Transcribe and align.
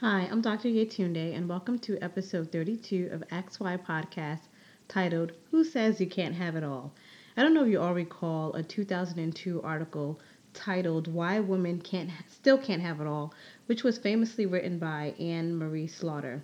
Hi, 0.00 0.26
I'm 0.30 0.40
Dr. 0.40 0.70
Yetunde, 0.70 1.36
and 1.36 1.46
welcome 1.46 1.78
to 1.80 1.98
episode 2.02 2.50
32 2.50 3.10
of 3.12 3.22
XY 3.28 3.84
Podcast 3.84 4.48
titled 4.88 5.32
Who 5.50 5.62
Says 5.62 6.00
You 6.00 6.06
Can't 6.06 6.36
Have 6.36 6.56
It 6.56 6.64
All? 6.64 6.94
I 7.36 7.42
don't 7.42 7.52
know 7.52 7.64
if 7.64 7.68
you 7.68 7.82
all 7.82 7.92
recall 7.92 8.54
a 8.54 8.62
2002 8.62 9.60
article 9.60 10.18
titled 10.54 11.12
Why 11.12 11.38
Women 11.40 11.82
Can't 11.82 12.08
Still 12.30 12.56
Can't 12.56 12.80
Have 12.80 13.02
It 13.02 13.06
All, 13.06 13.34
which 13.66 13.84
was 13.84 13.98
famously 13.98 14.46
written 14.46 14.78
by 14.78 15.12
Anne 15.20 15.54
Marie 15.54 15.86
Slaughter. 15.86 16.42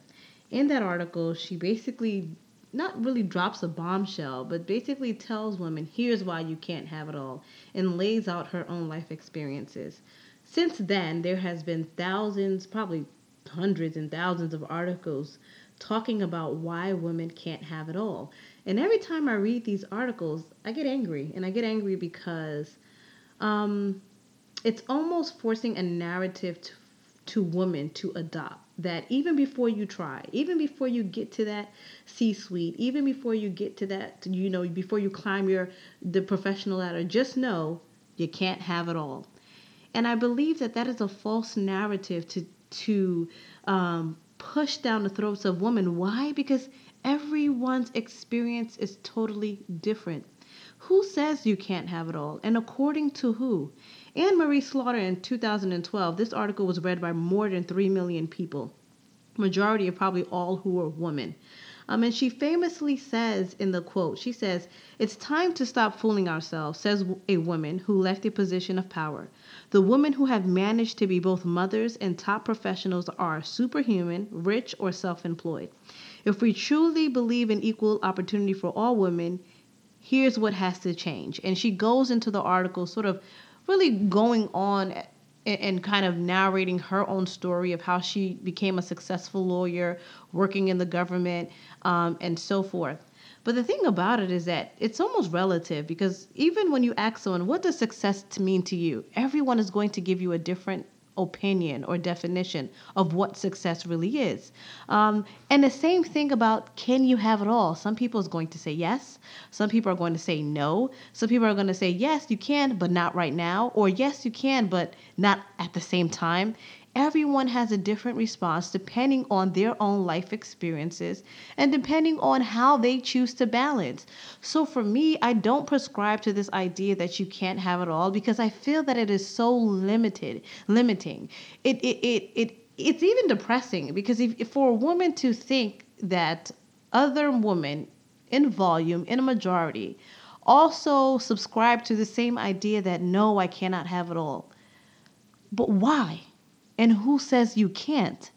In 0.51 0.67
that 0.67 0.83
article, 0.83 1.33
she 1.33 1.57
basically 1.57 2.29
not 2.75 3.03
really 3.03 3.23
drops 3.23 3.63
a 3.63 3.69
bombshell, 3.69 4.45
but 4.45 4.67
basically 4.67 5.15
tells 5.15 5.59
women, 5.59 5.89
here's 5.91 6.23
why 6.23 6.41
you 6.41 6.57
can't 6.57 6.89
have 6.89 7.09
it 7.09 7.15
all, 7.15 7.43
and 7.75 7.97
lays 7.97 8.29
out 8.29 8.49
her 8.49 8.69
own 8.69 8.91
life 8.91 9.11
experiences. 9.11 10.03
Since 10.45 10.77
then, 10.77 11.23
there 11.23 11.39
has 11.39 11.63
been 11.63 11.85
thousands, 11.97 12.67
probably 12.67 13.07
hundreds 13.49 13.97
and 13.97 14.11
thousands 14.11 14.55
of 14.55 14.65
articles 14.69 15.39
talking 15.79 16.23
about 16.23 16.57
why 16.57 16.93
women 16.93 17.31
can't 17.31 17.63
have 17.63 17.89
it 17.89 17.97
all. 17.97 18.33
And 18.65 18.79
every 18.79 18.99
time 18.99 19.29
I 19.29 19.35
read 19.35 19.65
these 19.65 19.85
articles, 19.93 20.45
I 20.65 20.73
get 20.73 20.87
angry. 20.87 21.33
And 21.35 21.45
I 21.45 21.51
get 21.51 21.65
angry 21.65 21.97
because 21.97 22.77
um, 23.41 24.01
it's 24.65 24.83
almost 24.89 25.39
forcing 25.39 25.77
a 25.77 25.83
narrative 25.83 26.61
to, 26.63 26.73
to 27.27 27.43
women 27.43 27.91
to 27.91 28.13
adopt 28.17 28.61
that 28.79 29.05
even 29.09 29.37
before 29.37 29.69
you 29.69 29.87
try, 29.87 30.23
even 30.33 30.59
before 30.59 30.89
you 30.89 31.03
get 31.03 31.33
to 31.33 31.45
that 31.47 31.71
C 32.05 32.33
suite, 32.35 32.75
even 32.79 33.05
before 33.05 33.35
you 33.35 33.49
get 33.49 33.77
to 33.79 33.87
that, 33.87 34.27
you 34.27 34.51
know, 34.51 34.69
before 34.69 34.99
you 34.99 35.09
climb 35.09 35.49
your 35.49 35.71
the 36.03 36.21
professional 36.21 36.79
ladder, 36.79 37.03
just 37.05 37.37
know 37.37 37.81
you 38.17 38.29
can't 38.29 38.61
have 38.61 38.89
it 38.89 38.97
all. 38.97 39.27
And 39.95 40.07
I 40.07 40.15
believe 40.15 40.59
that 40.59 40.75
that 40.75 40.89
is 40.89 41.01
a 41.01 41.09
false 41.09 41.57
narrative 41.57 42.29
to 42.29 42.45
to 42.85 43.29
um, 43.65 44.17
push 44.39 44.79
down 44.79 45.03
the 45.03 45.09
throats 45.09 45.45
of 45.45 45.61
women. 45.61 45.97
Why? 45.97 46.33
Because 46.33 46.69
everyone's 47.05 47.91
experience 47.95 48.77
is 48.77 48.99
totally 49.03 49.65
different. 49.81 50.25
Who 50.79 51.05
says 51.05 51.47
you 51.47 51.57
can't 51.57 51.89
have 51.89 52.09
it 52.09 52.17
all? 52.17 52.39
And 52.43 52.57
according 52.57 53.13
to 53.13 53.33
who? 53.33 53.73
Anne 54.15 54.39
Marie 54.39 54.61
Slaughter 54.61 54.99
in 54.99 55.21
2012, 55.21 56.17
this 56.17 56.33
article 56.33 56.67
was 56.67 56.81
read 56.81 57.01
by 57.01 57.13
more 57.13 57.49
than 57.49 57.65
3 57.65 57.89
million 57.89 58.29
people. 58.29 58.73
Majority 59.37 59.89
of 59.89 59.97
probably 59.97 60.25
all 60.25 60.57
who 60.57 60.71
were 60.71 60.89
women. 60.89 61.35
Um, 61.89 62.03
and 62.03 62.13
she 62.13 62.29
famously 62.29 62.97
says 62.97 63.55
in 63.59 63.71
the 63.71 63.81
quote, 63.81 64.19
she 64.19 64.33
says, 64.33 64.67
It's 64.99 65.15
time 65.17 65.55
to 65.55 65.65
stop 65.65 65.99
fooling 65.99 66.29
ourselves, 66.29 66.81
says 66.81 67.05
a 67.29 67.37
woman 67.37 67.79
who 67.79 68.01
left 68.01 68.27
a 68.27 68.31
position 68.31 68.79
of 68.79 68.89
power. 68.89 69.29
The 69.71 69.81
women 69.81 70.13
who 70.13 70.27
have 70.27 70.47
managed 70.47 70.99
to 70.99 71.07
be 71.07 71.21
both 71.21 71.45
mothers 71.45 71.97
and 71.97 72.19
top 72.19 72.45
professionals 72.45 73.09
are 73.19 73.41
superhuman, 73.43 74.27
rich, 74.33 74.75
or 74.79 74.91
self 74.91 75.25
employed. 75.25 75.71
If 76.25 76.43
we 76.43 76.53
truly 76.53 77.07
believe 77.07 77.51
in 77.51 77.63
equal 77.63 78.01
opportunity 78.03 78.53
for 78.53 78.71
all 78.71 78.97
women, 78.97 79.39
here's 80.01 80.39
what 80.39 80.55
has 80.55 80.81
to 80.81 80.95
change. 80.95 81.41
And 81.45 81.57
she 81.57 81.71
goes 81.71 82.11
into 82.11 82.33
the 82.33 82.43
article 82.43 82.87
sort 82.87 83.07
of 83.07 83.23
really 83.69 83.91
going 83.91 84.49
on 84.53 84.95
and, 85.47 85.83
kind 85.83 86.05
of 86.05 86.17
narrating 86.17 86.79
her 86.79 87.09
own 87.09 87.27
story 87.27 87.73
of 87.73 87.81
how 87.81 88.01
she 88.01 88.35
became 88.43 88.79
a 88.79 88.83
successful 88.83 89.47
lawyer, 89.47 89.99
working 90.33 90.69
in 90.69 90.79
the 90.79 90.87
government, 90.87 91.51
um, 91.83 92.19
and 92.21 92.39
so 92.39 92.63
forth. 92.63 93.11
But 93.45 93.55
the 93.55 93.63
thing 93.63 93.87
about 93.87 94.19
it 94.19 94.31
is 94.31 94.45
that 94.47 94.75
it's 94.79 94.99
almost 94.99 95.33
relative 95.33 95.87
because 95.87 96.27
even 96.35 96.73
when 96.73 96.83
you 96.83 96.93
ask 96.97 97.19
someone, 97.19 97.47
what 97.47 97.63
does 97.63 97.79
success 97.79 98.25
mean 98.41 98.63
to 98.65 98.77
you? 98.77 99.05
Everyone 99.15 99.59
is 99.59 99.71
going 99.71 99.91
to 99.91 100.01
give 100.01 100.21
you 100.21 100.33
a 100.33 100.39
different 100.39 100.87
opinion 101.17 101.85
or 101.85 101.99
definition 101.99 102.69
of 102.97 103.15
what 103.15 103.37
success 103.37 103.87
really 103.87 104.19
is. 104.19 104.53
Um, 104.89 105.25
and 105.51 105.63
the 105.65 105.71
same 105.71 106.05
thing 106.05 106.33
about 106.33 106.77
can 106.77 107.05
you 107.05 107.17
have 107.17 107.43
it 107.43 107.49
all? 107.49 107.75
Some 107.75 107.97
people 107.97 108.21
is 108.21 108.29
going 108.29 108.49
to 108.49 108.59
say 108.59 108.73
yes. 108.73 109.19
Some 109.51 109.71
people 109.71 109.93
are 109.93 109.97
going 109.97 110.13
to 110.13 110.19
say 110.19 110.43
no. 110.43 110.91
Some 111.13 111.29
people 111.29 111.47
are 111.47 111.55
going 111.55 111.67
to 111.67 111.75
say 111.75 111.91
yes, 111.91 112.27
you 112.29 112.37
can, 112.37 112.77
but 112.77 112.91
not 112.91 113.15
right 113.15 113.35
now, 113.35 113.73
or 113.75 113.89
yes, 113.89 114.25
you 114.25 114.31
can, 114.31 114.67
but 114.67 114.95
not 115.17 115.41
at 115.59 115.73
the 115.73 115.81
same 115.81 116.09
time 116.09 116.55
everyone 116.97 117.47
has 117.47 117.71
a 117.71 117.77
different 117.77 118.17
response 118.17 118.71
depending 118.71 119.27
on 119.31 119.53
their 119.53 119.81
own 119.83 120.07
life 120.07 120.33
experiences 120.33 121.23
and 121.59 121.71
depending 121.71 122.19
on 122.21 122.41
how 122.41 122.79
they 122.79 122.99
choose 122.99 123.35
to 123.35 123.47
balance. 123.47 124.07
So 124.41 124.65
for 124.65 124.83
me, 124.83 125.19
I 125.21 125.35
don't 125.35 125.67
prescribe 125.67 126.23
to 126.23 126.33
this 126.33 126.49
idea 126.55 126.97
that 126.97 127.21
you 127.21 127.27
can't 127.27 127.61
have 127.61 127.83
it 127.83 127.89
all 127.89 128.11
because 128.11 128.41
I 128.41 128.49
feel 128.49 128.83
that 128.85 128.97
it 128.97 129.11
is 129.11 129.29
so 129.29 129.55
limited, 129.55 130.41
limiting. 130.69 131.29
It 131.65 131.77
it 131.85 131.99
it, 132.05 132.31
it 132.35 132.57
it's 132.79 133.03
even 133.03 133.29
depressing 133.29 133.93
because 133.93 134.19
if, 134.19 134.35
if 134.39 134.49
for 134.49 134.71
a 134.71 134.75
woman 134.75 135.13
to 135.17 135.35
think 135.35 135.85
that 136.03 136.51
other 136.95 137.31
women 137.31 137.89
in 138.31 138.49
volume 138.49 139.05
in 139.07 139.19
a 139.19 139.23
majority 139.23 139.99
also 140.45 141.19
subscribe 141.19 141.85
to 141.85 141.95
the 141.95 142.07
same 142.07 142.39
idea 142.39 142.81
that 142.81 143.03
no, 143.03 143.39
I 143.39 143.49
cannot 143.49 143.87
have 143.87 144.11
it 144.11 144.17
all. 144.17 144.51
But 145.53 145.69
why? 145.69 146.26
And 146.79 146.93
who 146.93 147.19
says 147.19 147.57
you 147.57 147.69
can't? 147.69 148.31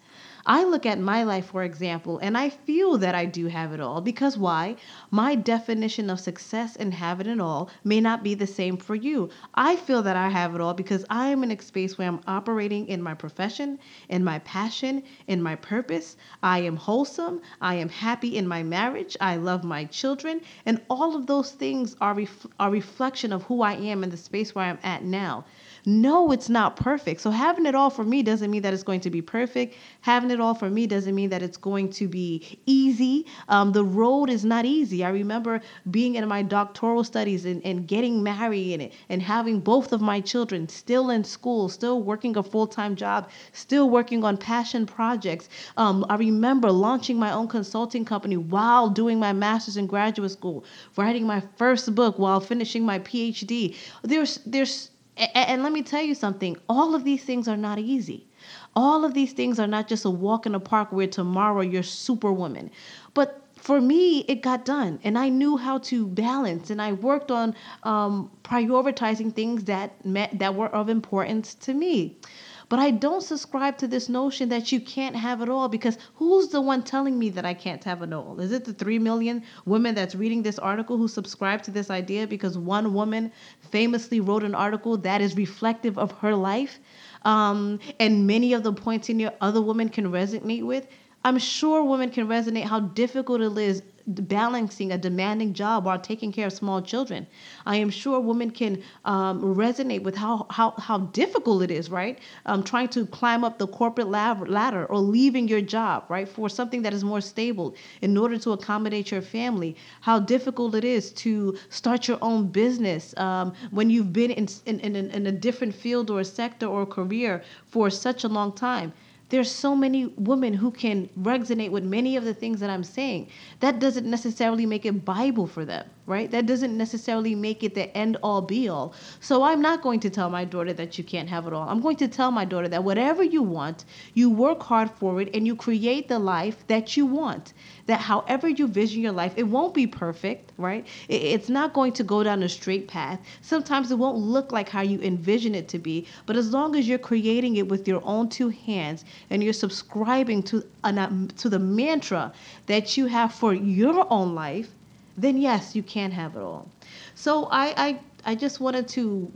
I 0.46 0.64
look 0.64 0.86
at 0.86 1.00
my 1.00 1.24
life, 1.24 1.48
for 1.48 1.64
example, 1.64 2.18
and 2.20 2.38
I 2.38 2.50
feel 2.50 2.98
that 2.98 3.14
I 3.14 3.26
do 3.26 3.48
have 3.48 3.74
it 3.74 3.80
all 3.80 4.02
because 4.02 4.38
why? 4.38 4.78
My 5.12 5.36
definition 5.36 6.10
of 6.10 6.20
success 6.20 6.76
and 6.76 6.94
having 6.94 7.28
it 7.28 7.40
all 7.40 7.70
may 7.84 8.02
not 8.02 8.24
be 8.24 8.34
the 8.34 8.48
same 8.48 8.78
for 8.78 8.96
you. 8.96 9.30
I 9.54 9.76
feel 9.76 10.02
that 10.04 10.16
I 10.16 10.30
have 10.30 10.56
it 10.56 10.62
all 10.62 10.74
because 10.74 11.06
I 11.10 11.28
am 11.28 11.44
in 11.44 11.52
a 11.52 11.62
space 11.62 11.98
where 11.98 12.08
I'm 12.08 12.22
operating 12.26 12.88
in 12.88 13.04
my 13.04 13.14
profession, 13.14 13.78
in 14.10 14.24
my 14.24 14.40
passion, 14.40 15.04
in 15.28 15.44
my 15.44 15.56
purpose. 15.56 16.18
I 16.42 16.60
am 16.60 16.78
wholesome. 16.78 17.42
I 17.62 17.76
am 17.76 17.90
happy 17.90 18.38
in 18.38 18.48
my 18.48 18.64
marriage. 18.64 19.18
I 19.22 19.36
love 19.36 19.64
my 19.64 19.86
children. 19.86 20.42
And 20.66 20.82
all 20.90 21.16
of 21.16 21.28
those 21.28 21.52
things 21.52 21.96
are 22.02 22.16
ref- 22.16 22.48
a 22.60 22.72
reflection 22.72 23.34
of 23.34 23.44
who 23.44 23.62
I 23.62 23.74
am 23.74 24.04
in 24.04 24.10
the 24.10 24.18
space 24.18 24.56
where 24.56 24.66
I'm 24.66 24.80
at 24.84 25.04
now. 25.04 25.46
No, 25.86 26.32
it's 26.32 26.50
not 26.50 26.76
perfect. 26.76 27.22
So 27.22 27.32
having 27.32 27.66
it 27.66 27.76
all 27.76 27.90
for 27.90 28.04
me 28.04 28.22
doesn't 28.22 28.52
mean 28.52 28.62
that 28.64 28.74
it's 28.74 28.84
going 28.84 29.02
to 29.02 29.10
be 29.10 29.22
perfect. 29.22 29.76
Having 30.02 30.32
it 30.32 30.40
all 30.42 30.54
for 30.54 30.70
me 30.70 30.88
doesn't 30.88 31.16
mean 31.16 31.30
that 31.30 31.42
it's 31.42 31.58
going 31.58 31.90
to 31.92 32.08
be 32.08 32.60
easy. 32.66 33.26
Um, 33.48 33.72
the 33.72 33.84
road 33.84 34.30
is 34.30 34.44
not 34.44 34.66
easy. 34.66 35.04
I 35.04 35.10
remember 35.10 35.62
being 35.90 36.16
in 36.16 36.28
my 36.28 36.42
doctoral 36.42 37.04
studies 37.04 37.46
and, 37.46 37.66
and 37.66 37.88
getting 37.88 38.22
married 38.22 38.82
and, 38.82 38.92
and 39.10 39.22
having 39.22 39.60
both 39.60 39.94
of 39.94 40.02
my 40.02 40.20
children 40.20 40.68
still 40.68 41.10
in 41.10 41.24
school, 41.24 41.70
still 41.70 42.02
working 42.04 42.36
a 42.38 42.44
full 42.44 42.68
time 42.68 42.96
job, 42.96 43.30
still 43.54 43.90
working 43.90 44.24
on 44.24 44.38
passion 44.38 44.86
projects. 44.86 45.50
Um, 45.78 46.06
I 46.10 46.16
remember 46.16 46.72
launching 46.72 47.18
my 47.18 47.32
own 47.32 47.48
consulting 47.48 48.06
company 48.06 48.38
while 48.38 48.90
doing 48.90 49.20
my 49.20 49.34
master's 49.34 49.78
in 49.78 49.88
graduate 49.88 50.32
school, 50.32 50.66
writing 50.98 51.26
my 51.26 51.42
first 51.58 51.94
book 51.96 52.20
while 52.20 52.40
finishing 52.40 52.86
my 52.86 53.00
PhD. 53.00 53.76
There's 54.04 54.40
there's 54.46 54.92
and, 55.20 55.30
and 55.36 55.64
let 55.64 55.72
me 55.72 55.82
tell 55.84 56.02
you 56.02 56.16
something 56.16 56.58
all 56.68 56.96
of 56.96 57.04
these 57.04 57.24
things 57.24 57.48
are 57.48 57.58
not 57.58 57.78
easy. 57.80 58.26
All 58.76 59.04
of 59.04 59.14
these 59.14 59.34
things 59.34 59.60
are 59.60 59.68
not 59.68 59.88
just 59.88 60.06
a 60.06 60.10
walk 60.10 60.46
in 60.46 60.54
the 60.54 60.60
park 60.60 60.92
where 60.92 61.08
tomorrow 61.08 61.62
you're 61.62 61.84
superwoman. 61.84 62.72
But 63.14 63.42
for 63.56 63.82
me, 63.82 64.20
it 64.30 64.42
got 64.42 64.64
done, 64.64 65.00
and 65.04 65.18
I 65.18 65.28
knew 65.28 65.58
how 65.58 65.80
to 65.80 66.08
balance, 66.08 66.70
and 66.70 66.82
I 66.82 66.94
worked 66.94 67.30
on 67.30 67.54
um, 67.84 68.32
prioritizing 68.44 69.36
things 69.36 69.66
that 69.66 70.06
met 70.06 70.40
that 70.40 70.56
were 70.56 70.70
of 70.70 70.88
importance 70.90 71.56
to 71.56 71.74
me. 71.74 72.16
But 72.70 72.78
I 72.78 72.92
don't 72.92 73.24
subscribe 73.24 73.80
to 73.80 73.88
this 73.88 74.10
notion 74.10 74.50
that 74.50 74.72
you 74.72 74.80
can't 74.80 75.16
have 75.16 75.42
it 75.42 75.50
all 75.50 75.68
because 75.68 75.98
who's 76.16 76.50
the 76.50 76.62
one 76.62 76.84
telling 76.84 77.18
me 77.18 77.30
that 77.32 77.44
I 77.44 77.56
can't 77.56 77.84
have 77.84 78.04
it 78.04 78.14
all? 78.14 78.40
Is 78.40 78.52
it 78.52 78.64
the 78.64 78.74
3 78.74 79.00
million 79.00 79.44
women 79.66 79.96
that's 79.96 80.14
reading 80.14 80.44
this 80.44 80.60
article 80.60 80.96
who 80.96 81.08
subscribe 81.08 81.64
to 81.64 81.72
this 81.72 81.90
idea 81.90 82.28
because 82.28 82.60
one 82.60 82.94
woman 82.94 83.32
famously 83.72 84.20
wrote 84.20 84.44
an 84.44 84.54
article 84.54 84.98
that 84.98 85.20
is 85.20 85.36
reflective 85.36 85.98
of 85.98 86.12
her 86.20 86.36
life? 86.36 86.80
Um, 87.26 87.80
and 88.00 88.28
many 88.28 88.54
of 88.54 88.62
the 88.62 88.72
points 88.72 89.10
in 89.10 89.20
here 89.20 89.34
other 89.42 89.62
women 89.62 89.90
can 89.90 90.12
resonate 90.12 90.64
with. 90.64 90.88
I'm 91.26 91.40
sure 91.40 91.84
women 91.84 92.12
can 92.12 92.28
resonate 92.28 92.64
how 92.66 92.80
difficult 92.80 93.42
it 93.42 93.58
is 93.58 93.82
balancing 94.10 94.92
a 94.92 94.98
demanding 94.98 95.54
job 95.54 95.86
while 95.86 96.00
taking 96.00 96.32
care 96.32 96.48
of 96.48 96.54
small 96.54 96.82
children. 96.82 97.28
I 97.66 97.76
am 97.78 97.90
sure 97.90 98.20
women 98.20 98.52
can 98.52 98.82
um, 99.06 99.42
resonate 99.56 100.04
with 100.04 100.16
how, 100.16 100.48
how, 100.50 100.72
how 100.72 100.98
difficult 100.98 101.62
it 101.64 101.72
is, 101.72 101.90
right? 101.90 102.20
Um, 102.46 102.64
trying 102.64 102.88
to 102.90 103.06
climb 103.06 103.44
up 103.44 103.60
the 103.60 103.68
corporate 103.68 104.10
ladder 104.10 104.86
or 104.86 104.98
leaving 104.98 105.48
your 105.48 105.62
job, 105.62 106.06
right, 106.10 106.28
for 106.28 106.50
something 106.50 106.82
that 106.82 106.94
is 106.94 107.04
more 107.04 107.22
stable 107.22 107.76
in 108.02 108.18
order 108.18 108.38
to 108.40 108.52
accommodate 108.52 109.12
your 109.12 109.22
family. 109.22 109.76
How 110.02 110.20
difficult 110.20 110.76
it 110.76 110.84
is 110.84 111.12
to 111.14 111.58
start 111.70 112.08
your 112.08 112.18
own 112.22 112.48
business 112.48 113.16
um, 113.18 113.54
when 113.72 113.90
you've 113.90 114.12
been 114.12 114.32
in, 114.32 114.48
in, 114.66 114.80
in, 114.80 114.96
in 114.96 115.28
a 115.28 115.32
different 115.32 115.76
field 115.76 116.10
or 116.10 116.24
sector 116.24 116.66
or 116.66 116.86
career 116.86 117.44
for 117.66 117.90
such 117.90 118.24
a 118.24 118.28
long 118.28 118.54
time 118.54 118.92
there's 119.30 119.52
so 119.52 119.76
many 119.76 120.08
women 120.18 120.54
who 120.54 120.72
can 120.72 121.08
resonate 121.22 121.72
with 121.72 121.84
many 121.84 122.18
of 122.18 122.24
the 122.26 122.34
things 122.34 122.60
that 122.60 122.70
I'm 122.70 122.84
saying. 122.84 123.30
That 123.60 123.80
doesn't 123.80 124.10
necessarily 124.10 124.66
make 124.66 124.86
it 124.86 125.06
Bible 125.06 125.48
for 125.48 125.66
them, 125.66 125.88
right? 126.10 126.30
That 126.32 126.48
doesn't 126.48 126.76
necessarily 126.76 127.36
make 127.36 127.64
it 127.64 127.76
the 127.76 127.96
end 127.96 128.18
all 128.24 128.42
be 128.42 128.68
all. 128.68 128.94
So 129.20 129.44
I'm 129.44 129.62
not 129.62 129.84
going 129.84 130.00
to 130.02 130.10
tell 130.10 130.30
my 130.30 130.44
daughter 130.44 130.74
that 130.74 130.98
you 130.98 131.04
can't 131.04 131.30
have 131.30 131.46
it 131.46 131.54
all. 131.54 131.70
I'm 131.70 131.80
going 131.80 131.98
to 131.98 132.08
tell 132.08 132.32
my 132.32 132.46
daughter 132.46 132.68
that 132.68 132.84
whatever 132.84 133.24
you 133.24 133.44
want, 133.44 133.86
you 134.16 134.30
work 134.30 134.64
hard 134.64 134.90
for 134.90 135.22
it 135.22 135.30
and 135.36 135.46
you 135.46 135.56
create 135.56 136.08
the 136.08 136.20
life 136.20 136.66
that 136.68 136.98
you 136.98 137.06
want 137.06 137.54
that 137.90 138.02
however 138.02 138.48
you 138.48 138.68
vision 138.68 139.02
your 139.02 139.12
life, 139.12 139.34
it 139.36 139.44
won't 139.44 139.74
be 139.74 139.88
perfect, 139.88 140.52
right? 140.58 140.86
It's 141.08 141.50
not 141.50 141.74
going 141.74 141.92
to 141.94 142.04
go 142.04 142.24
down 142.24 142.44
a 142.44 142.50
straight 142.50 142.88
path. 142.88 143.20
Sometimes 143.42 143.92
it 143.92 143.98
won't 143.98 144.18
look 144.18 144.52
like 144.52 144.70
how 144.70 144.82
you 144.82 145.00
envision 145.02 145.56
it 145.56 145.68
to 145.70 145.80
be, 145.80 146.06
but 146.28 146.36
as 146.36 146.52
long 146.52 146.76
as 146.76 146.88
you're 146.88 147.00
creating 147.00 147.56
it 147.56 147.68
with 147.68 147.88
your 147.88 148.02
own 148.06 148.30
two 148.30 148.50
hands 148.50 149.06
and 149.32 149.44
you're 149.44 149.54
subscribing 149.54 150.44
to 150.44 150.64
an, 150.84 151.00
um, 151.00 151.30
to 151.38 151.50
the 151.50 151.58
mantra 151.58 152.32
that 152.68 152.96
you 152.96 153.08
have 153.08 153.34
for 153.34 153.56
your 153.56 154.06
own 154.12 154.36
life, 154.36 154.70
then 155.22 155.38
yes, 155.38 155.76
you 155.76 155.84
can 155.84 156.12
have 156.12 156.36
it 156.36 156.42
all. 156.42 156.68
So 157.16 157.46
I 157.52 157.74
I, 157.88 158.00
I 158.26 158.36
just 158.36 158.60
wanted 158.60 158.88
to 158.90 159.32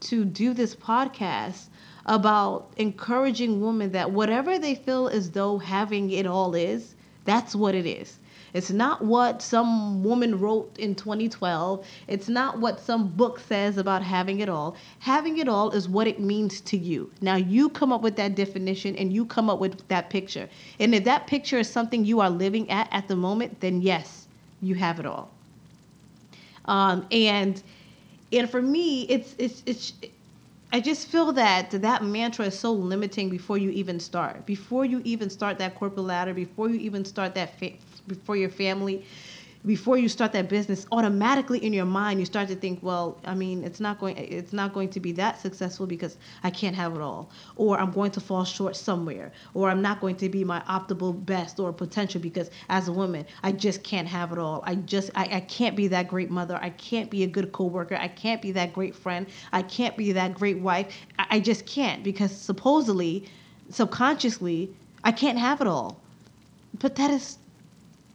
to 0.00 0.24
do 0.24 0.54
this 0.54 0.74
podcast 0.74 1.68
about 2.06 2.72
encouraging 2.76 3.60
women 3.60 3.92
that 3.92 4.10
whatever 4.10 4.58
they 4.58 4.74
feel 4.74 5.08
as 5.08 5.30
though 5.32 5.58
having 5.58 6.10
it 6.10 6.26
all 6.26 6.54
is, 6.54 6.94
that's 7.24 7.54
what 7.54 7.74
it 7.74 7.84
is. 7.84 8.18
It's 8.54 8.70
not 8.70 9.04
what 9.04 9.42
some 9.42 10.02
woman 10.02 10.38
wrote 10.38 10.74
in 10.78 10.94
2012. 10.94 11.84
It's 12.06 12.28
not 12.30 12.58
what 12.58 12.80
some 12.80 13.08
book 13.08 13.38
says 13.40 13.76
about 13.76 14.02
having 14.02 14.40
it 14.40 14.48
all. 14.48 14.74
Having 15.00 15.36
it 15.36 15.48
all 15.48 15.70
is 15.70 15.86
what 15.88 16.06
it 16.06 16.18
means 16.18 16.62
to 16.62 16.78
you. 16.78 17.10
Now 17.20 17.36
you 17.36 17.68
come 17.68 17.92
up 17.92 18.00
with 18.00 18.16
that 18.16 18.34
definition 18.34 18.96
and 18.96 19.12
you 19.12 19.26
come 19.26 19.50
up 19.50 19.58
with 19.58 19.86
that 19.88 20.08
picture. 20.08 20.48
And 20.80 20.94
if 20.94 21.04
that 21.04 21.26
picture 21.26 21.58
is 21.58 21.68
something 21.68 22.06
you 22.06 22.20
are 22.20 22.30
living 22.30 22.70
at 22.70 22.88
at 22.90 23.08
the 23.08 23.16
moment, 23.16 23.60
then 23.60 23.82
yes, 23.82 24.27
you 24.62 24.74
have 24.74 25.00
it 25.00 25.06
all. 25.06 25.30
Um, 26.64 27.06
and 27.10 27.62
and 28.32 28.50
for 28.50 28.60
me, 28.60 29.02
it's 29.04 29.34
it's 29.38 29.62
it's 29.66 29.92
I 30.72 30.80
just 30.80 31.08
feel 31.08 31.32
that 31.32 31.70
that 31.70 32.04
mantra 32.04 32.46
is 32.46 32.58
so 32.58 32.72
limiting 32.72 33.30
before 33.30 33.56
you 33.56 33.70
even 33.70 33.98
start. 33.98 34.44
Before 34.44 34.84
you 34.84 35.00
even 35.04 35.30
start 35.30 35.58
that 35.58 35.74
corporate 35.76 36.04
ladder, 36.06 36.34
before 36.34 36.68
you 36.68 36.78
even 36.80 37.04
start 37.04 37.34
that 37.34 37.58
fa- 37.58 37.72
before 38.06 38.36
your 38.36 38.50
family, 38.50 39.04
before 39.66 39.98
you 39.98 40.08
start 40.08 40.32
that 40.32 40.48
business 40.48 40.86
automatically 40.92 41.58
in 41.64 41.72
your 41.72 41.84
mind 41.84 42.20
you 42.20 42.26
start 42.26 42.46
to 42.46 42.54
think 42.54 42.80
well 42.82 43.18
i 43.24 43.34
mean 43.34 43.64
it's 43.64 43.80
not 43.80 43.98
going 43.98 44.16
it's 44.16 44.52
not 44.52 44.72
going 44.72 44.88
to 44.88 45.00
be 45.00 45.10
that 45.10 45.40
successful 45.40 45.86
because 45.86 46.16
i 46.44 46.50
can't 46.50 46.76
have 46.76 46.94
it 46.94 47.00
all. 47.00 47.30
Or 47.56 47.78
i'm 47.78 47.90
going 47.90 48.12
to 48.12 48.20
fall 48.20 48.44
short 48.44 48.76
somewhere. 48.76 49.32
Or 49.54 49.68
i'm 49.68 49.82
not 49.82 50.00
going 50.00 50.16
to 50.16 50.28
be 50.28 50.44
my 50.44 50.60
optimal 50.60 51.24
best 51.26 51.58
or 51.58 51.72
potential 51.72 52.20
because 52.20 52.50
as 52.68 52.86
a 52.88 52.92
woman 52.92 53.26
i 53.42 53.50
just 53.50 53.82
can't 53.82 54.06
have 54.06 54.30
it 54.32 54.38
all. 54.38 54.62
I 54.64 54.76
just 54.76 55.10
i, 55.16 55.24
I 55.24 55.40
can't 55.40 55.74
be 55.74 55.88
that 55.88 56.06
great 56.08 56.30
mother. 56.30 56.58
I 56.62 56.70
can't 56.70 57.10
be 57.10 57.24
a 57.24 57.26
good 57.26 57.50
coworker. 57.52 57.96
I 57.96 58.08
can't 58.08 58.40
be 58.40 58.52
that 58.52 58.72
great 58.72 58.94
friend. 58.94 59.26
I 59.52 59.62
can't 59.62 59.96
be 59.96 60.12
that 60.12 60.34
great 60.34 60.58
wife. 60.58 60.94
I, 61.18 61.26
I 61.30 61.40
just 61.40 61.66
can't 61.66 62.04
because 62.04 62.30
supposedly 62.30 63.28
subconsciously 63.70 64.74
i 65.04 65.12
can't 65.12 65.38
have 65.38 65.60
it 65.60 65.66
all. 65.66 66.00
But 66.78 66.94
that 66.96 67.10
is 67.10 67.38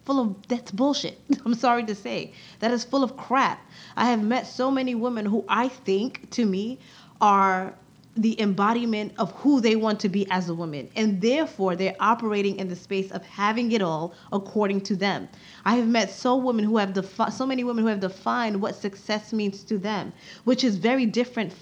full 0.04 0.20
of 0.20 0.48
that's 0.48 0.70
bullshit. 0.70 1.20
I'm 1.44 1.54
sorry 1.54 1.84
to 1.84 1.94
say. 1.94 2.32
That 2.60 2.70
is 2.70 2.84
full 2.84 3.02
of 3.02 3.16
crap. 3.16 3.60
I 3.96 4.06
have 4.10 4.22
met 4.22 4.46
so 4.46 4.70
many 4.70 4.94
women 4.94 5.26
who 5.26 5.44
I 5.48 5.68
think 5.68 6.30
to 6.32 6.46
me 6.46 6.78
are 7.20 7.74
the 8.16 8.40
embodiment 8.40 9.12
of 9.18 9.32
who 9.32 9.60
they 9.60 9.74
want 9.74 9.98
to 10.00 10.08
be 10.08 10.26
as 10.30 10.48
a 10.48 10.54
woman 10.54 10.88
and 10.94 11.20
therefore 11.20 11.74
they're 11.74 11.96
operating 11.98 12.56
in 12.56 12.68
the 12.68 12.76
space 12.76 13.10
of 13.10 13.24
having 13.26 13.72
it 13.72 13.82
all 13.82 14.14
according 14.32 14.80
to 14.80 14.94
them 14.94 15.28
i 15.64 15.74
have 15.74 15.88
met 15.88 16.08
so 16.08 16.36
women 16.36 16.64
who 16.64 16.76
have 16.76 16.92
defi- 16.92 17.30
so 17.32 17.44
many 17.44 17.64
women 17.64 17.82
who 17.82 17.88
have 17.90 17.98
defined 17.98 18.60
what 18.62 18.76
success 18.76 19.32
means 19.32 19.64
to 19.64 19.78
them 19.78 20.12
which 20.44 20.62
is 20.62 20.76
very 20.76 21.06
different 21.06 21.52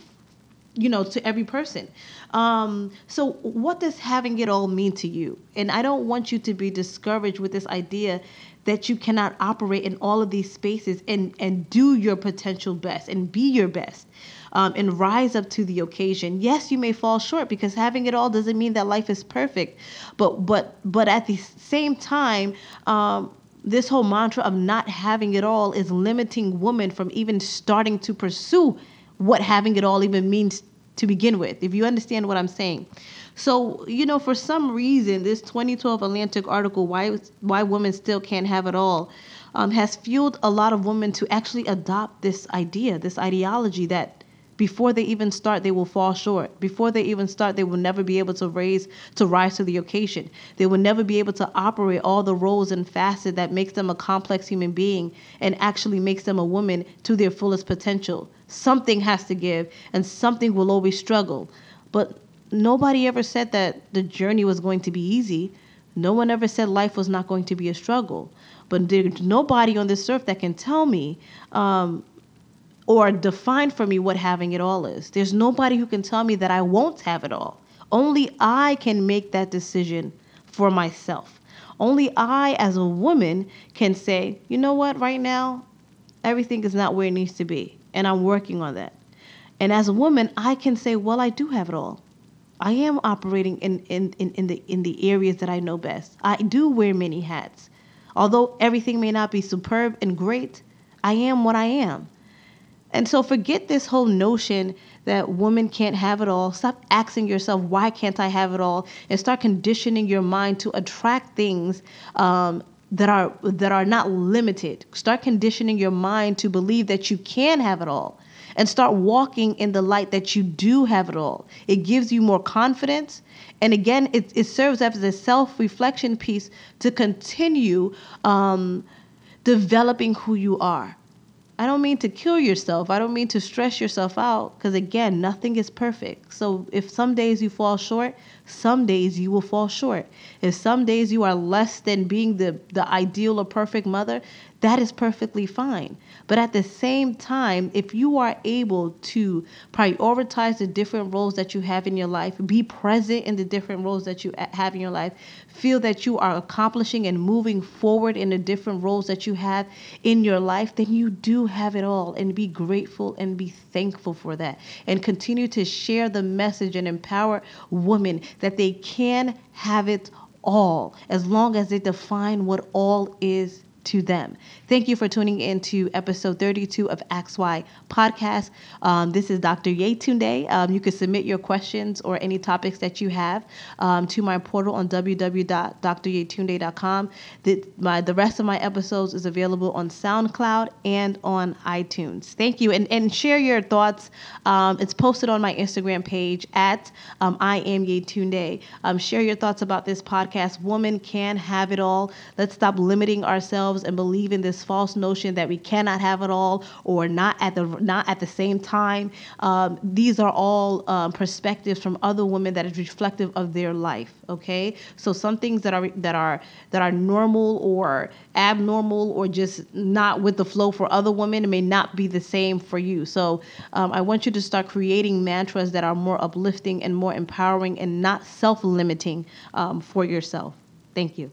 you 0.74 0.88
know 0.88 1.04
to 1.04 1.26
every 1.26 1.44
person. 1.44 1.88
Um, 2.30 2.92
so 3.06 3.32
what 3.42 3.80
does 3.80 3.98
having 3.98 4.38
it 4.38 4.48
all 4.48 4.69
mean 4.69 4.92
to 4.92 5.08
you? 5.08 5.38
And 5.54 5.70
i 5.70 5.82
don't 5.82 6.06
want 6.06 6.32
you 6.32 6.38
to 6.38 6.54
be 6.54 6.70
discouraged 6.70 7.38
with 7.38 7.52
this 7.52 7.66
idea 7.66 8.20
that 8.64 8.88
you 8.88 8.96
cannot 8.96 9.34
operate 9.40 9.82
in 9.82 9.96
all 9.96 10.22
of 10.22 10.30
these 10.30 10.52
spaces 10.52 11.02
and 11.08 11.34
and 11.38 11.69
do 11.69 11.94
your 11.94 12.16
potential 12.16 12.74
best 12.74 13.08
and 13.08 13.30
be 13.30 13.50
your 13.50 13.69
best 13.69 14.06
um, 14.52 14.72
and 14.76 14.98
rise 14.98 15.34
up 15.34 15.48
to 15.50 15.64
the 15.64 15.80
occasion. 15.80 16.40
Yes 16.40 16.70
you 16.70 16.78
may 16.78 16.92
fall 16.92 17.19
short 17.19 17.48
because 17.48 17.74
having 17.74 18.06
it 18.06 18.14
all 18.14 18.30
doesn't 18.30 18.56
mean 18.56 18.72
that 18.72 18.86
life 18.86 19.10
is 19.10 19.22
perfect 19.22 19.78
but 20.16 20.46
but 20.46 20.76
but 20.84 21.08
at 21.08 21.26
the 21.26 21.36
same 21.36 21.96
time 21.96 22.54
um, 22.86 23.30
this 23.64 23.88
whole 23.88 24.02
mantra 24.02 24.42
of 24.42 24.54
not 24.54 24.88
having 24.88 25.34
it 25.34 25.44
all 25.44 25.72
is 25.72 25.90
limiting 25.90 26.58
women 26.60 26.90
from 26.90 27.10
even 27.12 27.38
starting 27.38 27.98
to 27.98 28.12
pursue 28.14 28.78
what 29.26 29.40
having 29.40 29.76
it 29.76 29.84
all 29.84 30.02
even 30.04 30.28
means 30.28 30.62
to 30.96 31.06
begin 31.06 31.38
with, 31.38 31.62
if 31.62 31.74
you 31.74 31.84
understand 31.84 32.28
what 32.28 32.36
I'm 32.36 32.48
saying. 32.48 32.86
So, 33.34 33.86
you 33.86 34.04
know, 34.04 34.19
for 34.19 34.34
some 34.34 34.72
reason, 34.72 35.22
this 35.22 35.40
2012 35.40 36.02
Atlantic 36.02 36.46
article, 36.46 36.86
Why, 36.86 37.19
Why 37.40 37.62
Women 37.62 37.92
Still 37.92 38.20
Can't 38.20 38.46
Have 38.46 38.66
It 38.66 38.74
All, 38.74 39.10
um, 39.54 39.70
has 39.70 39.96
fueled 39.96 40.38
a 40.42 40.50
lot 40.50 40.72
of 40.72 40.84
women 40.84 41.12
to 41.12 41.32
actually 41.32 41.66
adopt 41.66 42.22
this 42.22 42.46
idea, 42.50 42.98
this 42.98 43.19
ideology 43.19 43.86
that 43.86 44.21
before 44.62 44.92
they 44.92 45.02
even 45.02 45.32
start, 45.32 45.64
they 45.64 45.72
will 45.72 45.84
fall 45.84 46.14
short. 46.14 46.60
Before 46.60 46.92
they 46.92 47.02
even 47.02 47.26
start, 47.26 47.56
they 47.56 47.64
will 47.64 47.76
never 47.76 48.04
be 48.04 48.20
able 48.20 48.34
to 48.34 48.48
raise, 48.48 48.86
to 49.16 49.26
rise 49.26 49.56
to 49.56 49.64
the 49.64 49.76
occasion. 49.76 50.30
They 50.56 50.66
will 50.66 50.78
never 50.78 51.02
be 51.02 51.18
able 51.18 51.32
to 51.32 51.50
operate 51.56 52.00
all 52.04 52.22
the 52.22 52.36
roles 52.36 52.70
and 52.70 52.88
facets 52.88 53.34
that 53.34 53.50
makes 53.50 53.72
them 53.72 53.90
a 53.90 53.96
complex 53.96 54.46
human 54.46 54.70
being 54.70 55.10
and 55.40 55.60
actually 55.60 55.98
makes 55.98 56.22
them 56.22 56.38
a 56.38 56.44
woman 56.44 56.84
to 57.02 57.16
their 57.16 57.32
fullest 57.32 57.66
potential. 57.66 58.30
Something 58.46 59.00
has 59.00 59.24
to 59.24 59.34
give, 59.34 59.66
and 59.92 60.06
something 60.06 60.54
will 60.54 60.70
always 60.70 60.96
struggle. 60.96 61.50
But 61.90 62.18
nobody 62.52 63.08
ever 63.08 63.24
said 63.24 63.50
that 63.50 63.92
the 63.92 64.04
journey 64.04 64.44
was 64.44 64.60
going 64.60 64.78
to 64.82 64.92
be 64.92 65.04
easy. 65.04 65.50
No 65.96 66.12
one 66.12 66.30
ever 66.30 66.46
said 66.46 66.68
life 66.68 66.96
was 66.96 67.08
not 67.08 67.26
going 67.26 67.46
to 67.46 67.56
be 67.56 67.68
a 67.68 67.74
struggle. 67.74 68.30
But 68.68 68.88
there's 68.88 69.20
nobody 69.20 69.76
on 69.76 69.88
this 69.88 70.08
earth 70.08 70.26
that 70.26 70.38
can 70.38 70.54
tell 70.54 70.86
me 70.86 71.18
um, 71.50 72.04
or 72.87 73.12
define 73.12 73.70
for 73.70 73.87
me 73.87 73.99
what 73.99 74.17
having 74.17 74.52
it 74.52 74.61
all 74.61 74.87
is. 74.87 75.11
There's 75.11 75.32
nobody 75.32 75.76
who 75.76 75.87
can 75.87 76.02
tell 76.02 76.25
me 76.25 76.34
that 76.37 76.50
I 76.50 76.62
won't 76.62 77.00
have 77.02 77.25
it 77.25 77.32
all. 77.32 77.61
Only 77.90 78.31
I 78.40 78.76
can 78.76 79.06
make 79.06 79.32
that 79.32 79.50
decision 79.50 80.12
for 80.46 80.70
myself. 80.70 81.40
Only 81.79 82.11
I, 82.17 82.56
as 82.58 82.76
a 82.76 82.84
woman, 82.84 83.49
can 83.75 83.94
say, 83.94 84.38
you 84.49 84.58
know 84.58 84.75
what, 84.75 84.99
right 84.99 85.20
now, 85.20 85.64
everything 86.25 86.64
is 86.64 86.75
not 86.75 86.94
where 86.94 87.08
it 87.08 87.12
needs 87.12 87.32
to 87.34 87.44
be 87.44 87.79
and 87.94 88.06
I'm 88.06 88.23
working 88.23 88.62
on 88.62 88.75
that. 88.75 88.93
And 89.61 89.73
as 89.73 89.88
a 89.88 89.93
woman, 89.93 90.31
I 90.37 90.55
can 90.55 90.76
say, 90.76 90.96
well, 90.96 91.20
I 91.20 91.29
do 91.31 91.49
have 91.49 91.69
it 91.69 91.75
all. 91.75 92.00
I 92.61 92.73
am 92.73 93.00
operating 93.05 93.58
in, 93.58 93.81
in, 93.88 94.14
in, 94.19 94.31
in, 94.32 94.46
the, 94.46 94.62
in 94.69 94.82
the 94.82 95.11
areas 95.11 95.37
that 95.38 95.49
I 95.49 95.61
know 95.61 95.76
best. 95.76 96.17
I 96.23 96.37
do 96.37 96.69
wear 96.69 96.94
many 96.94 97.20
hats. 97.20 97.70
Although 98.15 98.56
everything 98.60 99.01
may 99.01 99.10
not 99.10 99.31
be 99.31 99.41
superb 99.41 99.96
and 100.01 100.17
great, 100.17 100.62
I 101.03 101.15
am 101.15 101.44
what 101.44 101.56
I 101.56 101.65
am. 101.65 102.08
And 102.93 103.08
so 103.08 103.22
forget 103.22 103.69
this 103.69 103.87
whole 103.87 104.06
notion 104.06 104.75
that 105.05 105.31
women 105.31 105.69
can't 105.69 105.96
have 105.96 106.20
it 106.20 106.29
all. 106.29 106.53
Stop 106.53 106.84
asking 106.91 107.27
yourself, 107.27 107.61
why 107.63 107.91
can't 107.91 108.20
I 108.20 108.29
have 108.29 108.53
it 108.55 108.61
all? 108.61 108.87
And 109.08 109.19
start 109.19 109.41
conditioning 109.41 110.06
your 110.06 110.22
mind 110.22 110.61
to 110.61 110.70
attract 110.77 111.34
things 111.37 111.82
um, 112.17 112.63
that 112.93 113.08
are 113.08 113.32
that 113.43 113.72
are 113.72 113.87
not 113.87 114.11
limited. 114.11 114.84
Start 114.93 115.22
conditioning 115.22 115.79
your 115.79 115.91
mind 115.91 116.39
to 116.39 116.51
believe 116.51 116.87
that 116.89 117.11
you 117.11 117.17
can 117.19 117.58
have 117.61 117.81
it 117.81 117.89
all 117.89 118.19
and 118.56 118.69
start 118.69 118.94
walking 118.94 119.55
in 119.55 119.72
the 119.72 119.82
light 119.82 120.11
that 120.11 120.37
you 120.37 120.43
do 120.43 120.84
have 120.84 121.08
it 121.08 121.17
all. 121.17 121.46
It 121.69 121.77
gives 121.77 122.13
you 122.13 122.20
more 122.20 122.43
confidence. 122.43 123.22
And 123.61 123.72
again, 123.72 124.11
it, 124.13 124.32
it 124.37 124.44
serves 124.44 124.82
as 124.82 125.03
a 125.03 125.13
self 125.13 125.58
reflection 125.58 126.17
piece 126.17 126.51
to 126.81 126.91
continue 126.91 127.94
um, 128.25 128.84
developing 129.44 130.15
who 130.15 130.34
you 130.34 130.58
are. 130.58 130.96
I 131.58 131.66
don't 131.66 131.82
mean 131.82 131.98
to 131.98 132.08
kill 132.08 132.40
yourself. 132.40 132.88
I 132.88 132.98
don't 132.98 133.12
mean 133.12 133.28
to 133.28 133.40
stress 133.40 133.80
yourself 133.80 134.16
out 134.16 134.58
because, 134.58 134.74
again, 134.74 135.20
nothing 135.20 135.56
is 135.56 135.68
perfect. 135.70 136.32
So, 136.32 136.66
if 136.72 136.90
some 136.90 137.14
days 137.14 137.42
you 137.42 137.50
fall 137.50 137.76
short, 137.76 138.16
some 138.46 138.86
days 138.86 139.20
you 139.20 139.30
will 139.30 139.42
fall 139.42 139.68
short. 139.68 140.06
If 140.40 140.54
some 140.54 140.84
days 140.86 141.12
you 141.12 141.22
are 141.24 141.34
less 141.34 141.80
than 141.80 142.04
being 142.04 142.38
the, 142.38 142.58
the 142.72 142.88
ideal 142.88 143.38
or 143.38 143.44
perfect 143.44 143.86
mother, 143.86 144.22
that 144.62 144.78
is 144.78 144.92
perfectly 144.92 145.44
fine. 145.44 145.96
But 146.28 146.38
at 146.38 146.52
the 146.52 146.62
same 146.62 147.16
time, 147.16 147.72
if 147.74 147.94
you 147.94 148.19
are 148.19 148.36
able 148.44 148.92
to 148.92 149.44
prioritize 149.72 150.58
the 150.58 150.69
different 150.69 151.12
roles 151.12 151.34
that 151.34 151.52
you 151.52 151.60
have 151.62 151.88
in 151.88 151.96
your 151.96 152.06
life, 152.06 152.34
be 152.46 152.62
present 152.62 153.24
in 153.26 153.34
the 153.34 153.44
different 153.44 153.84
roles 153.84 154.04
that 154.04 154.24
you 154.24 154.32
have 154.52 154.76
in 154.76 154.81
your 154.81 154.90
life, 154.90 155.14
feel 155.48 155.81
that 155.81 156.06
you 156.06 156.16
are 156.19 156.36
accomplishing 156.36 157.08
and 157.08 157.20
moving 157.20 157.60
forward 157.60 158.16
in 158.16 158.31
the 158.31 158.38
different 158.38 158.84
roles 158.84 159.08
that 159.08 159.26
you 159.26 159.34
have 159.34 159.66
in 160.04 160.22
your 160.22 160.38
life, 160.38 160.76
then 160.76 160.92
you 160.92 161.10
do 161.10 161.46
have 161.46 161.74
it 161.74 161.82
all. 161.82 162.14
And 162.14 162.32
be 162.32 162.46
grateful 162.46 163.16
and 163.19 163.36
be 163.36 163.48
thankful 163.48 164.14
for 164.14 164.36
that. 164.36 164.60
And 164.86 165.02
continue 165.02 165.48
to 165.48 165.64
share 165.64 166.08
the 166.08 166.22
message 166.22 166.76
and 166.76 166.86
empower 166.86 167.42
women 167.70 168.20
that 168.38 168.56
they 168.56 168.74
can 168.74 169.36
have 169.50 169.88
it 169.88 170.12
all 170.44 170.94
as 171.08 171.26
long 171.26 171.56
as 171.56 171.69
they 171.69 171.78
define 171.81 172.46
what 172.46 172.69
all 172.72 173.16
is 173.20 173.64
to 173.84 174.03
them. 174.03 174.36
Thank 174.69 174.89
you 174.89 174.96
for 174.96 175.08
tuning 175.08 175.41
in 175.41 175.60
to 175.60 175.89
episode 175.94 176.39
32 176.39 176.91
of 176.91 177.01
XY 177.10 177.65
Podcast. 177.91 178.51
Um, 178.82 179.10
this 179.10 179.31
is 179.31 179.41
Dr. 179.41 179.70
Yetunde. 179.70 180.51
Um, 180.51 180.70
you 180.72 180.81
can 180.81 180.93
submit 180.93 181.24
your 181.24 181.39
questions 181.39 182.03
or 182.03 182.22
any 182.22 182.39
topics 182.39 182.79
that 182.79 183.01
you 183.01 183.08
have 183.08 183.44
um, 183.79 184.06
to 184.08 184.20
my 184.22 184.36
portal 184.39 184.74
on 184.74 184.89
www.dryetunde.com. 184.89 187.10
The, 187.43 187.65
my, 187.79 188.01
the 188.01 188.15
rest 188.15 188.41
of 188.41 188.46
my 188.46 188.58
episodes 188.58 189.15
is 189.15 189.27
available 189.27 189.72
on 189.72 189.89
SoundCloud 189.89 190.69
and 190.84 191.19
on 191.24 191.55
iTunes. 191.67 192.34
Thank 192.34 192.60
you. 192.60 192.70
And, 192.72 192.86
and 192.91 193.12
share 193.12 193.39
your 193.39 193.62
thoughts. 193.62 194.10
Um, 194.46 194.79
it's 194.81 194.94
posted 194.94 195.29
on 195.29 195.41
my 195.41 195.55
Instagram 195.55 196.05
page 196.05 196.46
at 196.55 196.91
um, 197.20 197.36
I 197.41 197.58
am 197.58 197.86
Yetunde. 197.86 198.62
Um, 198.84 198.98
share 198.98 199.22
your 199.22 199.36
thoughts 199.36 199.62
about 199.62 199.84
this 199.84 200.03
podcast. 200.03 200.60
Woman 200.60 200.98
can 201.01 201.36
have 201.36 201.72
it 201.72 201.81
all. 201.81 202.12
Let's 202.39 202.55
stop 202.55 202.79
limiting 202.79 203.24
ourselves 203.24 203.71
ourselves 203.72 203.84
and 203.84 203.96
believe 203.96 204.32
in 204.32 204.43
this 204.43 204.64
false 204.64 204.96
notion 204.96 205.34
that 205.34 205.48
we 205.48 205.56
cannot 205.56 206.00
have 206.00 206.22
it 206.22 206.31
all 206.31 206.64
or 206.84 207.08
not 207.08 207.36
at 207.41 207.55
the 207.55 207.64
not 207.81 208.08
at 208.08 208.20
the 208.20 208.26
same 208.26 208.58
time. 208.58 209.10
Um, 209.41 209.79
these 209.82 210.19
are 210.19 210.31
all 210.31 210.88
um, 210.88 211.12
perspectives 211.12 211.81
from 211.82 211.98
other 212.02 212.24
women 212.24 212.55
that 212.55 212.67
is 212.67 212.79
reflective 212.79 213.31
of 213.36 213.52
their 213.52 213.72
life. 213.72 214.12
Okay, 214.29 214.74
so 214.96 215.12
some 215.12 215.36
things 215.36 215.62
that 215.62 215.74
are 215.74 215.88
that 215.88 216.14
are 216.14 216.41
that 216.70 216.82
are 216.82 216.93
normal 216.93 217.58
or 217.58 218.10
abnormal 218.34 219.12
or 219.12 219.29
just 219.29 219.62
not 219.74 220.20
with 220.22 220.36
the 220.36 220.44
flow 220.44 220.70
for 220.70 220.91
other 220.93 221.10
women 221.10 221.48
may 221.50 221.60
not 221.60 221.96
be 221.96 222.06
the 222.06 222.20
same 222.20 222.58
for 222.58 222.79
you. 222.79 223.05
So 223.05 223.41
um, 223.72 223.93
I 223.93 224.00
want 224.00 224.26
you 224.26 224.32
to 224.32 224.41
start 224.41 224.69
creating 224.69 225.24
mantras 225.24 225.72
that 225.72 225.84
are 225.84 225.94
more 225.94 226.22
uplifting 226.22 226.82
and 226.82 226.94
more 226.94 227.14
empowering 227.14 227.79
and 227.79 228.00
not 228.00 228.24
self-limiting 228.24 229.26
um, 229.55 229.81
for 229.81 230.05
yourself. 230.05 230.55
Thank 230.94 231.19
you. 231.19 231.31